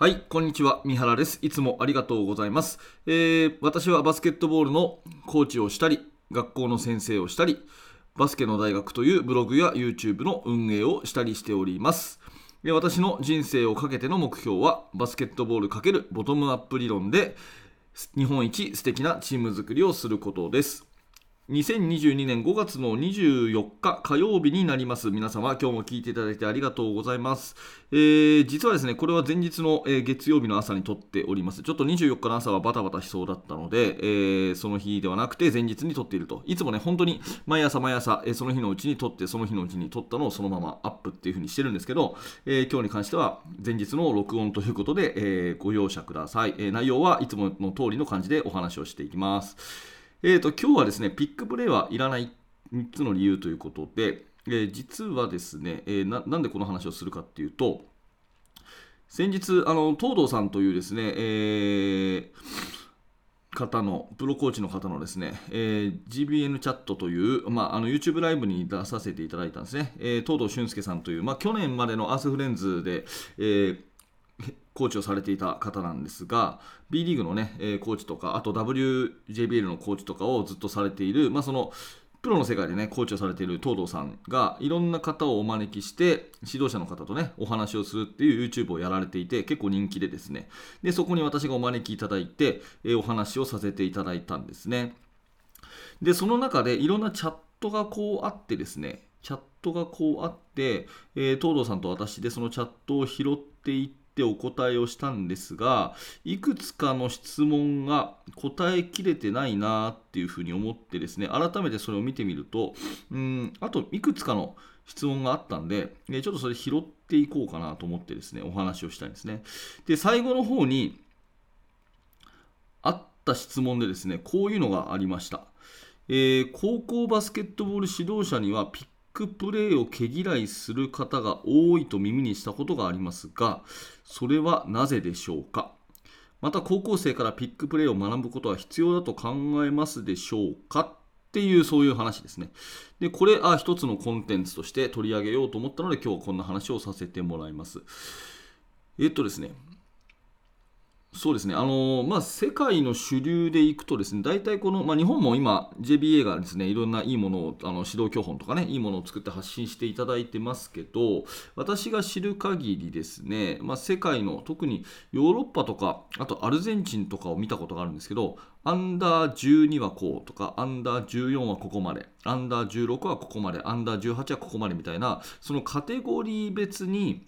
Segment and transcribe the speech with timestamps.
[0.00, 0.80] はい、こんにちは。
[0.84, 1.40] 三原です。
[1.42, 2.78] いつもありがとうございます。
[3.04, 5.98] えー私はバスケットボールのコーチをしたり、
[6.30, 7.58] 学校の先生をしたり、
[8.14, 12.20] バスケの大学というブログや YouTube の運営をしたりしております。
[12.62, 17.34] で私の人生をかけての目標は、バスケットボール×ボトムアップ理論で、
[18.16, 20.87] 日本一素敵なチーム作りをすることです。
[21.50, 25.10] 2022年5月の24日火曜日になります。
[25.10, 27.56] 皆様、今日も聞いていただいてありがとうございます。
[27.90, 31.62] えー実はですね、これは前日の、えー月曜日の朝に撮っております。
[31.62, 36.42] ちょっと24日の朝はバタバタしそうだったので、えーその日ではなくて前日に撮っていると。
[36.44, 49.97] いつもね、本当に毎朝毎朝、えその日のうちに撮って、その日のうちに撮ったのをそのままアップっていう風にしてるんですけど、え今日に関しては前日の録音ということで、えご容赦ください、え内容はいつもの通りの感じでお話をしていきます。
[50.20, 52.32] えー、と今日はですね、ピックプレイはいらない
[52.72, 57.82] 3つの理由ということで、えー実はですね、えーな、なんでこの話をするかっていうと、
[59.08, 62.28] 先日、あの東堂さんというですね、えー
[63.54, 73.04] 方の、プロコーチの方のですね、えー GBN チャットという、まあ、あの YouTube ライブに出させていただいたんですね、えー東堂俊介さんという、まあ、去年までのアースフレンズで、
[73.38, 73.87] えー
[74.78, 81.72] コーチをされていた方なんですが、B リーグの、ね、えーコーチとか、あと WJBL のコーチとかをずっとされている、まあ、その
[82.22, 90.48] プロの世界で、ね、コーチをされている東堂さんがいろんな方をお招きして、指導者の方と、ね、お話をするっていう YouTube をやられていて、結構人気でですね、
[90.82, 94.94] でそこに私がお招きいただいて、えーお話をさせていただいたんですね。
[96.00, 112.74] で、その中でいろんなチャットがこうあってですね、チャットがこうあって、えー東堂さんと私でそのチャットを拾っていってお答えをしたんですが、いくつかの質問が答えきれてないなっていうふうに思ってですね、改めてそれを見てみると、
[113.12, 119.44] うん、あといくつかの質問があったんで、ちょっとそれ拾っていこうかなと思ってですね、お話をしたいんですね。
[119.86, 120.98] で、最後の方に、
[122.82, 125.44] あった質問でですね、こういうのがありました。
[126.08, 128.86] えー高校バスケットボール指導者にはピッ
[129.18, 133.62] クプレーを毛嫌いする方が多いと耳にしたことがありますが、
[134.04, 135.72] それはなぜでしょうか？
[136.40, 139.30] また高校生からピックプレーを学ぶことは必要だと考
[139.64, 140.80] えますでしょうか？
[140.82, 140.96] っ
[141.32, 142.52] ていうそういう話ですね。
[143.00, 147.80] で、これ、あ一つのコンテンツとして取り上げようと思ったので、今日はこんな話をさせてもらいます。
[149.00, 149.50] えっとですね、
[151.18, 161.24] そうですね、あのまあ、世界の主流でいくとですね、大体この、まあ、日本も今、JBA がですね、いろんないいものを、あの指導教本とかね、いいものを作って発信していただいてますけど、
[161.56, 177.26] 私が知る限りですね、まあ、世界の、特にヨーロッパとか、あとアルゼンチンとかを見たことがあるんですけど、アンダー12はこうとか、アンダー14はここまで、アンダー16はここまで、アンダー18はここまでみたいな、そのカテゴリー別に、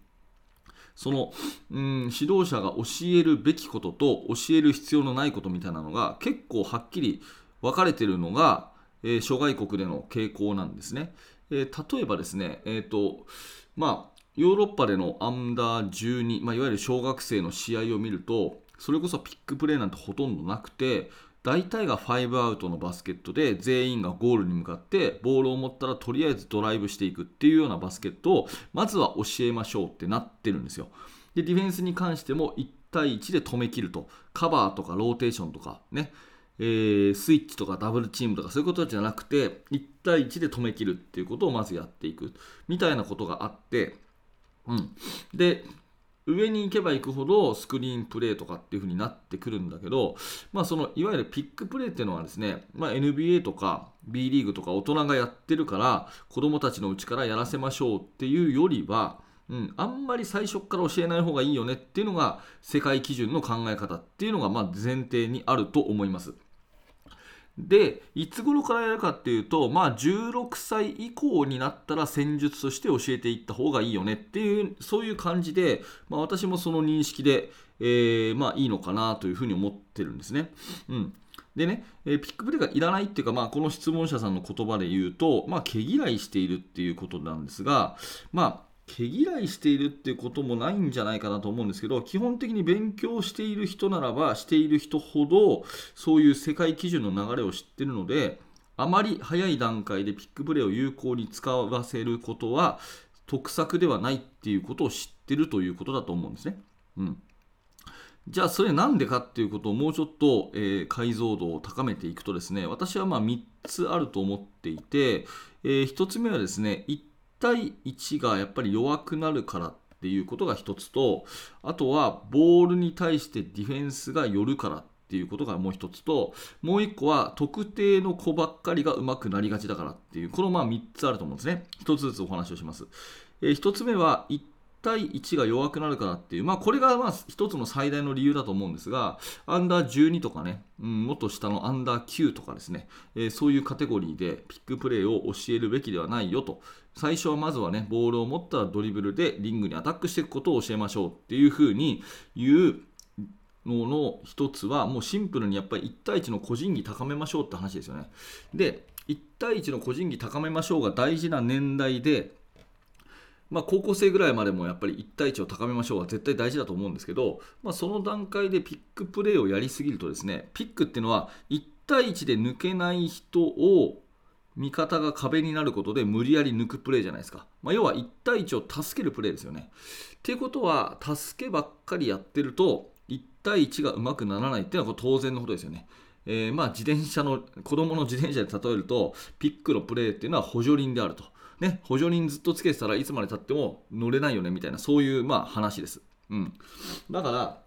[1.00, 1.32] その、
[1.70, 7.22] うん、指導者が教えるべきことと教える必要のないことみたいなのが結構はっきり
[7.62, 8.70] 分かれているのが、
[9.02, 11.14] えー諸外国での傾向なんですね。
[11.50, 13.24] えー例えばですね、えーと
[13.76, 21.10] まあ、ヨーロッパでのアンダー12、まあ、いわゆる小学生の試合を見るとそれこそピックプレーなんてほとんどなくて
[21.42, 30.88] 大体が5アウトのバスケットで全員がゴールに向かってボールを持ったらとりあえずドライブしていくっていうようなバスケットをまずは教えましょうってなってるんですよ。
[31.34, 34.08] でディフェンスに関しても1対1で止めきると。
[34.32, 36.12] カバーとかローテーションとかね、
[36.58, 42.34] えースイッチとかダブルチームとかそういうことじゃなくて1対1で止めきるっていうことをまずやっていく
[42.68, 43.96] みたいなことがあって、
[44.66, 44.90] うん、
[45.34, 45.64] で
[46.26, 50.16] 上に行けば行くほどスクリーンプレーとかっていう風になってくるんだけど、
[50.52, 66.34] まあ、そのいわゆるピックプレーっていうのはですね、まあ、NBA とか B リーグとか大人がやってるから子供たちのうちからやらせましょうっていうよりは、うん、あんまり最初から教えない方がいいよねっていうのが世界基準の考え方っていうのがま前提にあると思います。
[67.58, 77.50] でいつ頃からやるかっていうと、まあ、16歳以降になったら戦術として教えていった方がいいよねっていうそういう感じで、まあ、私もその認識で、
[77.80, 80.50] えーまあ、いいのかなというふうに思ってるんですね。
[80.88, 81.14] うん
[81.56, 87.96] でね、えーピックプレーがいらないっていうか、まあ、この質問者さんの言葉で言うと、まあ、毛嫌いしているっていうことなんですが、
[88.32, 95.64] まあ、毛嫌いしているっていうこともないんじゃないかなと思うんですけど基本的に勉強している人ならばしている人ほど
[95.94, 98.40] そういう世界基準の流れを知ってるので
[98.76, 102.78] あまり早い段階でピックプレーを有効に使わせることは
[103.26, 106.58] 得策ではないっていうことを知ってるということだと思うんですね。
[106.96, 107.22] うん
[108.28, 115.26] じゃあそれなんでかっていうことをもうちょっと、えー解像度を高めていくとですね私はま3つあると思っていて、
[115.64, 117.00] え1つ目はですね1
[117.40, 121.24] 対1がやっぱり弱くなるからっていうことが一つと
[121.62, 131.64] あとはボールに対してディフェンスが寄るからっていうことがもう一つともう一個は特定の子ばっかりが上手くなりがちだからっていうこのまあ3つあると思うんですね。
[131.84, 132.86] 1つずつお話をします、
[133.42, 134.40] えー、1つ目は1
[134.82, 146.62] 対1が弱くなるからっていう、まあ、これがまあ一つの最大の理由だと思うんですが、アンダー12とかね、うん、もっと下のアンダー9とかですね、えー、そういうカテゴリーでピックプレーを教えるべきではないよと、
[146.94, 152.02] 最初はまずはね、ボールを持ったドリブルでリングにアタックしていくことを教えましょうっていうふうに
[152.36, 152.80] 言う
[153.66, 158.10] のの一つは、もうシンプルにやっぱり1対1の個人技高めましょうって話ですよね。
[158.54, 162.32] で、1対1の個人技高めましょうが大事な年代で、
[163.50, 174.00] まあ、高校生ぐらいまでもやっぱり1対1を高めましょうは絶対大事だと思うんですけど、まあ、その段階でピックプレーをやりすぎるとですねピックっていうのは1対1で抜けない人を
[174.60, 179.70] 味方が壁になることで無理やり抜くプレーじゃないですか、まあ、要は1対1を助けるプレーですよね。
[180.16, 185.86] っていうことは助けばっかりやってると1対1がうまくならないっていうのは当然のことですよね。
[186.26, 191.24] えー、まあ自転車の子供の自転車で例えるとピックのプレーっていうのは補助輪であると。
[191.58, 196.02] ね、補助輪ずっとつけてたらいつまでたっても乗れないよねみたいなそういうまあ話です。
[196.30, 196.52] うん、
[197.10, 197.62] だから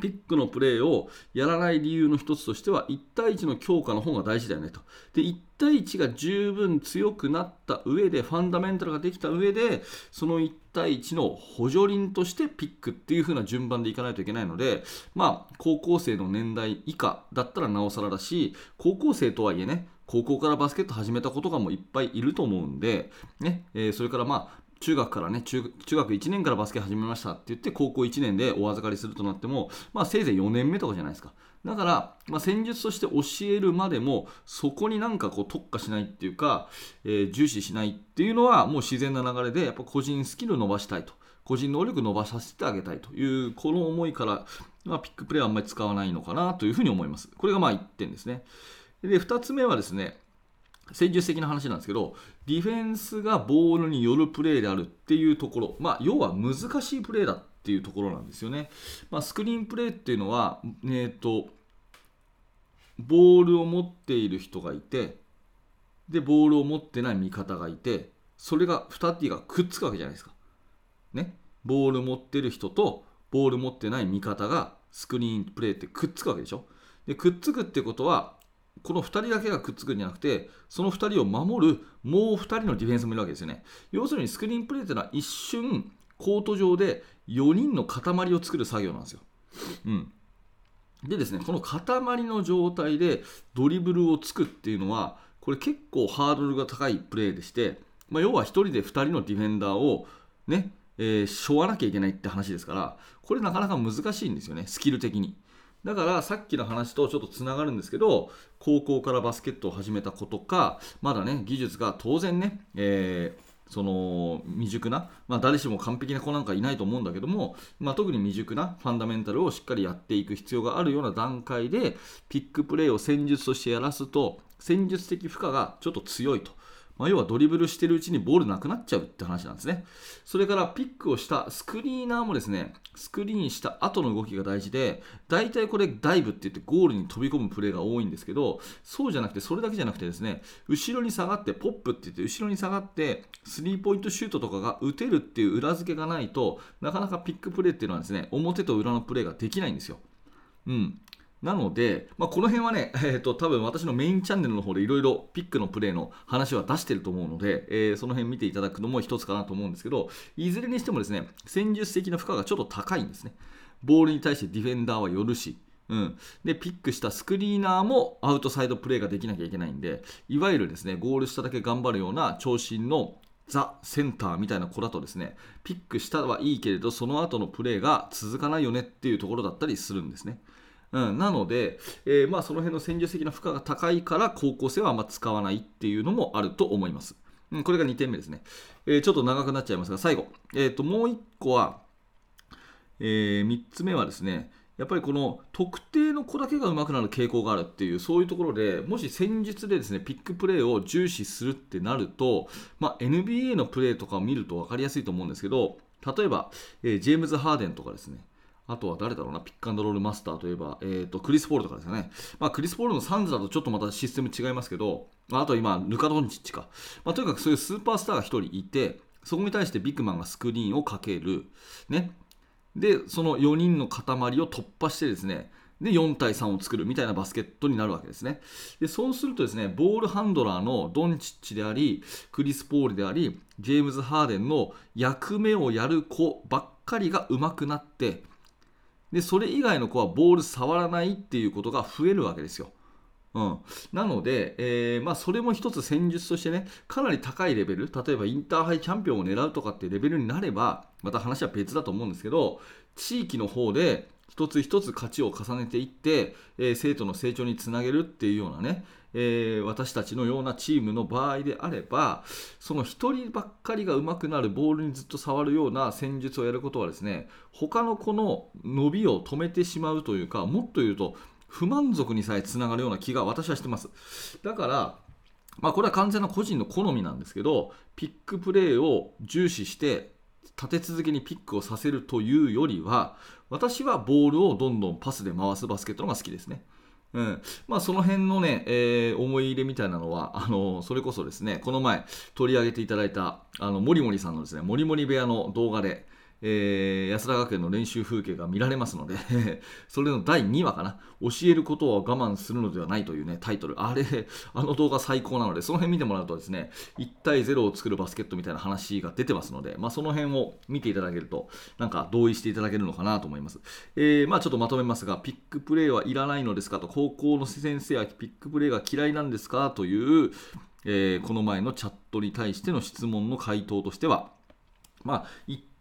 [0.00, 4.80] ピックのプレーをやらない理由の一つとしては1対1の強化の方が大事だよねと。
[5.12, 9.82] で1対1が十分強くなった上でファンダメンタルができた上で
[10.12, 31.32] その1対1の補助輪としてピックっていう風な順番でいかないといけないのでまあ高校生の年代以下だったらなおさらだし高校生とはいえね高校からバスケット始めた子とかもういっぱいいると思うんで、ねえー、それからまあ中学からね中、学1年からバスケ始めましたって言って、高校1年でお預かりするとなっても、まあ、せいぜい4年目とかじゃないですか。
[31.64, 33.22] だから、まあ、戦術として教
[33.52, 36.68] えるまでも、そこになんかこう特化しないっていうか、
[37.04, 41.12] えー、重視しないっていうのは、もう自然な流れで、やっぱ個人スキル伸ばしたいと。
[41.44, 44.46] 個人能力伸ばさせてあげたいという、この思いから、
[44.84, 47.28] まあ、ピックプレーはあんまり使わないのかなというふうに思います。
[47.36, 48.44] これがまあ1点ですね。
[49.02, 50.18] で、2つ目はですね、
[50.92, 52.14] 戦術的な話なんですけど、
[52.46, 58.70] ディフェンスがボールによるプレーであるっていうところ、まあ、要は難しいプレーだっていうところなんですよね。
[59.10, 61.48] まあ、スクリーンプレーっていうのは、えーと、
[62.98, 65.18] ボールを持っている人がいて、
[66.08, 70.32] で、ボールを持ってない味方がいて、それが2人がくっつくわけじゃないですか。
[71.12, 71.34] ね。
[71.64, 76.64] ボール持ってる人とボール持ってない味方がスクリーンプレーってくっつくわけでしょ。
[77.06, 78.37] でくっつくってことは
[78.82, 83.64] この2人だけがくっつくんじゃなくて、その2人を守るもう2人のディフェンスもいるわけですよね。
[83.92, 89.20] 要するにスクリーンプレーというのは一瞬、コート上で4人の塊を作る作業なんですよ。
[89.86, 90.12] うん。
[91.04, 93.22] でですね、この塊の状態で
[93.54, 97.80] ドリブルをつくっていうのは、これ結構ハードルが高いプレーでして、
[98.10, 100.06] まあ、要は1人で2人のディフェンダーを
[100.46, 105.36] ね、えー、しょわなきゃいけないって話ですから、これなかなか難しいんですよね、スキル的に。
[105.88, 121.98] だからさっきの話とちょっとつながるんですけど高校からバスケットを始めた子とかまだね技術が当然ね、えーその未熟な、まあ、誰しも完璧な子なんかいないと思うんだけども、まあ、特に未熟なファンダメンタルをしっかりやっていく必要があるような段階で
[122.30, 126.52] ピックプレーを戦術としてやらすと戦術的負荷がちょっと強いと。
[126.98, 129.84] まあ、要はドリブルしてるうちにボールなくなっちゃうって話なんですね。
[130.24, 149.98] それからピックをしたスクリーナーもですね、スクリーンした後の動きが大事で、大体これダイブって言ってゴールに飛び込むプレーが多いんですけど、そうじゃなくて、それだけじゃなくてですね、後ろに下がって、ポップって言って後ろに下がって、スリーポイントシュートとかが打てるっていう裏付けがないとなかなかピックプレーっていうのはですね、表と裏のプレーができないんですよ。
[150.66, 151.00] うん。
[151.42, 163.34] なので、まあ、この辺はね、 えーと、多分私のメインチャンネルの方でいろいろピックのプレーの話は出してると思うので、えー、その辺見ていただくのも一つかなと思うんですけど、いずれにしてもですね、戦術的な負荷がちょっと高いんですね。
[163.84, 165.56] ボールに対してディフェンダーは寄るし、
[165.88, 173.16] うん、でピックしたスクリーナーもアウトサイドプレーができなきゃいけないんで、いわゆるですねゴール下だけ頑張るような長身の
[173.48, 180.38] ザ・センターみたいな子だとですねピックしたはいいけれどその後のプレーが続かないよねっていうところだったりするんですね。
[180.92, 187.14] うん、なので、えー、まあ、その辺の戦術的な負荷が高いから高校生はあんま使わないっていうのもあると思います。
[187.50, 188.42] うん、これが2点目ですね。
[188.86, 191.80] えー、ちょっと長くなっちゃいますが、最後、えーと、もう1個は、
[193.00, 205.78] えー、3つ目はですね、やっぱりこの特定の子だけが上手くなる傾向があるっていうそういうところでもし戦術でですねピックプレーを重視するってなると、まあ、NBA のプレーとかを見ると分かりやすいと思うんですけど
[206.16, 206.50] 例えば、
[206.84, 208.18] えー、ジェームズ・ハーデンとかですね
[208.68, 212.10] あとは誰だろうな、ピックアンドロールマスターといえば、えーと、クリス・ポールとかですかね。
[212.38, 216.68] まあ、クリス・ポールのサンズだとちょっとまたシステム違いますけど、あと今、ルカ・ドンチッチか。
[217.02, 221.46] まあ、とにかくそういうスーパースターが1人いて、そこに対してビッグマンがスクリーンをかける。
[221.88, 222.12] ね。
[222.76, 224.04] で、その4人の塊
[224.40, 228.40] を突破してですね、で4対3を作るみたいなバスケットになるわけですね。
[228.80, 238.24] でそうするとですね、ボールハンドラーのドンチッチであり、クリス・ポールであり、ジェームズ・ハーデンの役目をやる子ばっかりが上手くなって、
[239.12, 242.70] でそれ以外の子はボール触らないっていうことが増えるわけですよ。
[243.34, 243.58] うん、
[243.92, 252.60] なので、えー、まあ、それも一つ戦術としてね、かなり高いレベル、例えばインターハイチャンピオンを狙うとかっていうレベルになれば、また話は別だと思うんですけど、
[252.96, 258.84] 地域の方で一つ一つ勝ちを重ねていって、えー、生徒の成長につなげるっていうようなね、
[259.14, 262.24] えー、私たちのようなチームの場合であれば、
[262.60, 271.14] その1人ばっかりが上手くなるボールにずっと触るような戦術をやることはですね、他の子の伸びを止めてしまうというか、もっと言うと、
[271.46, 273.88] 不満足にさえつながるような気が私はしてます。
[274.42, 274.98] だから、
[275.60, 280.12] まあ、これは完全な個人の好みなんですけど、ピックプレーを重視して、
[280.56, 283.16] 立て続けにピックをさせるというよりは、
[283.48, 286.64] 私はボールをどんどんパスで回すバスケットの方が好きですね。
[287.14, 287.42] うん。
[287.66, 296.06] まあ、その辺のね、えー、思い入れみたいなのは、あのそれこそですね、この前取り上げていただいた、あの、もりもりさんのですね、もりもり部屋の動画で、
[296.40, 299.16] えー、安田学園の練習風景が見られますので
[299.88, 303.80] それの第2話かな、教えることは我慢するのではないというね、タイトル。
[303.80, 304.04] あれ、
[304.54, 313.60] あの動画最高なので、その辺見てもらうとですね、1対0を作るバスケットみたいな話が出てますので、まあ、その辺を見ていただけると、なんか同意していただけるのかなと思います。
[313.96, 320.30] えー、まあ、ちょっとまとめますが、ピックプレーはいらないのですかと、高校の先生はピックプレーが嫌いなんですかという、
[320.84, 324.30] えー、この前のチャットに対しての質問の回答としては、
[325.04, 325.26] まあ、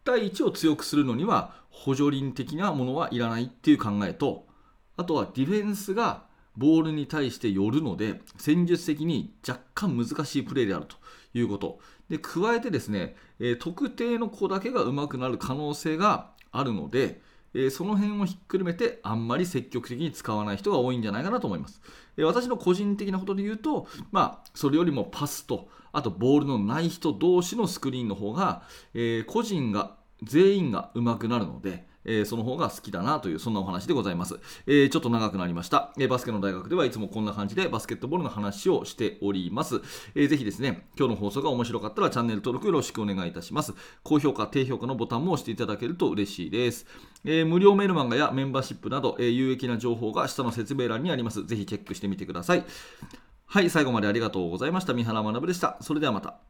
[0.07, 4.47] 対1を強くするのには補助輪的なものはいらないっていう考えと
[4.95, 10.95] あとはディフェンスがボールに対して寄るので戦術的に若干難しいプレーであると
[11.33, 11.79] いうこと。
[12.09, 17.21] で加えてですね、え、特定の子だけが上手くなる可能性があるので、
[17.53, 21.81] え、その辺をひっくるめてあんまり積極的に使わない人が多いんじゃないかなと思います、
[22.15, 39.81] え、私の個人的なことで言うと、まあ、それよりもパスとあとボールのない人同士のスクリーンの方が、え個人が全員が上手くなるので、えー、その方が好きだなというそんなお話でございます、えー、ちょっと長くなりました、えー、バスケの大学ではいつもこんな感じでバスケットボールの話をしております、
[40.15, 46.85] えー、ぜひですね今日の放送が面白かったらチャンネル登録よろしくお願いいたします高評価低評価のボタンも押していただけると嬉しいです
[47.25, 51.45] えー、無料メールマガやメンバーシップなど、えー、有益な情報が下の説明欄にあります。
[51.45, 52.63] ぜひチェックしてみてください。
[53.45, 54.93] はい、最後までありがとうございました。
[54.93, 55.77] 三原学でした。
[55.81, 56.46] それではまた。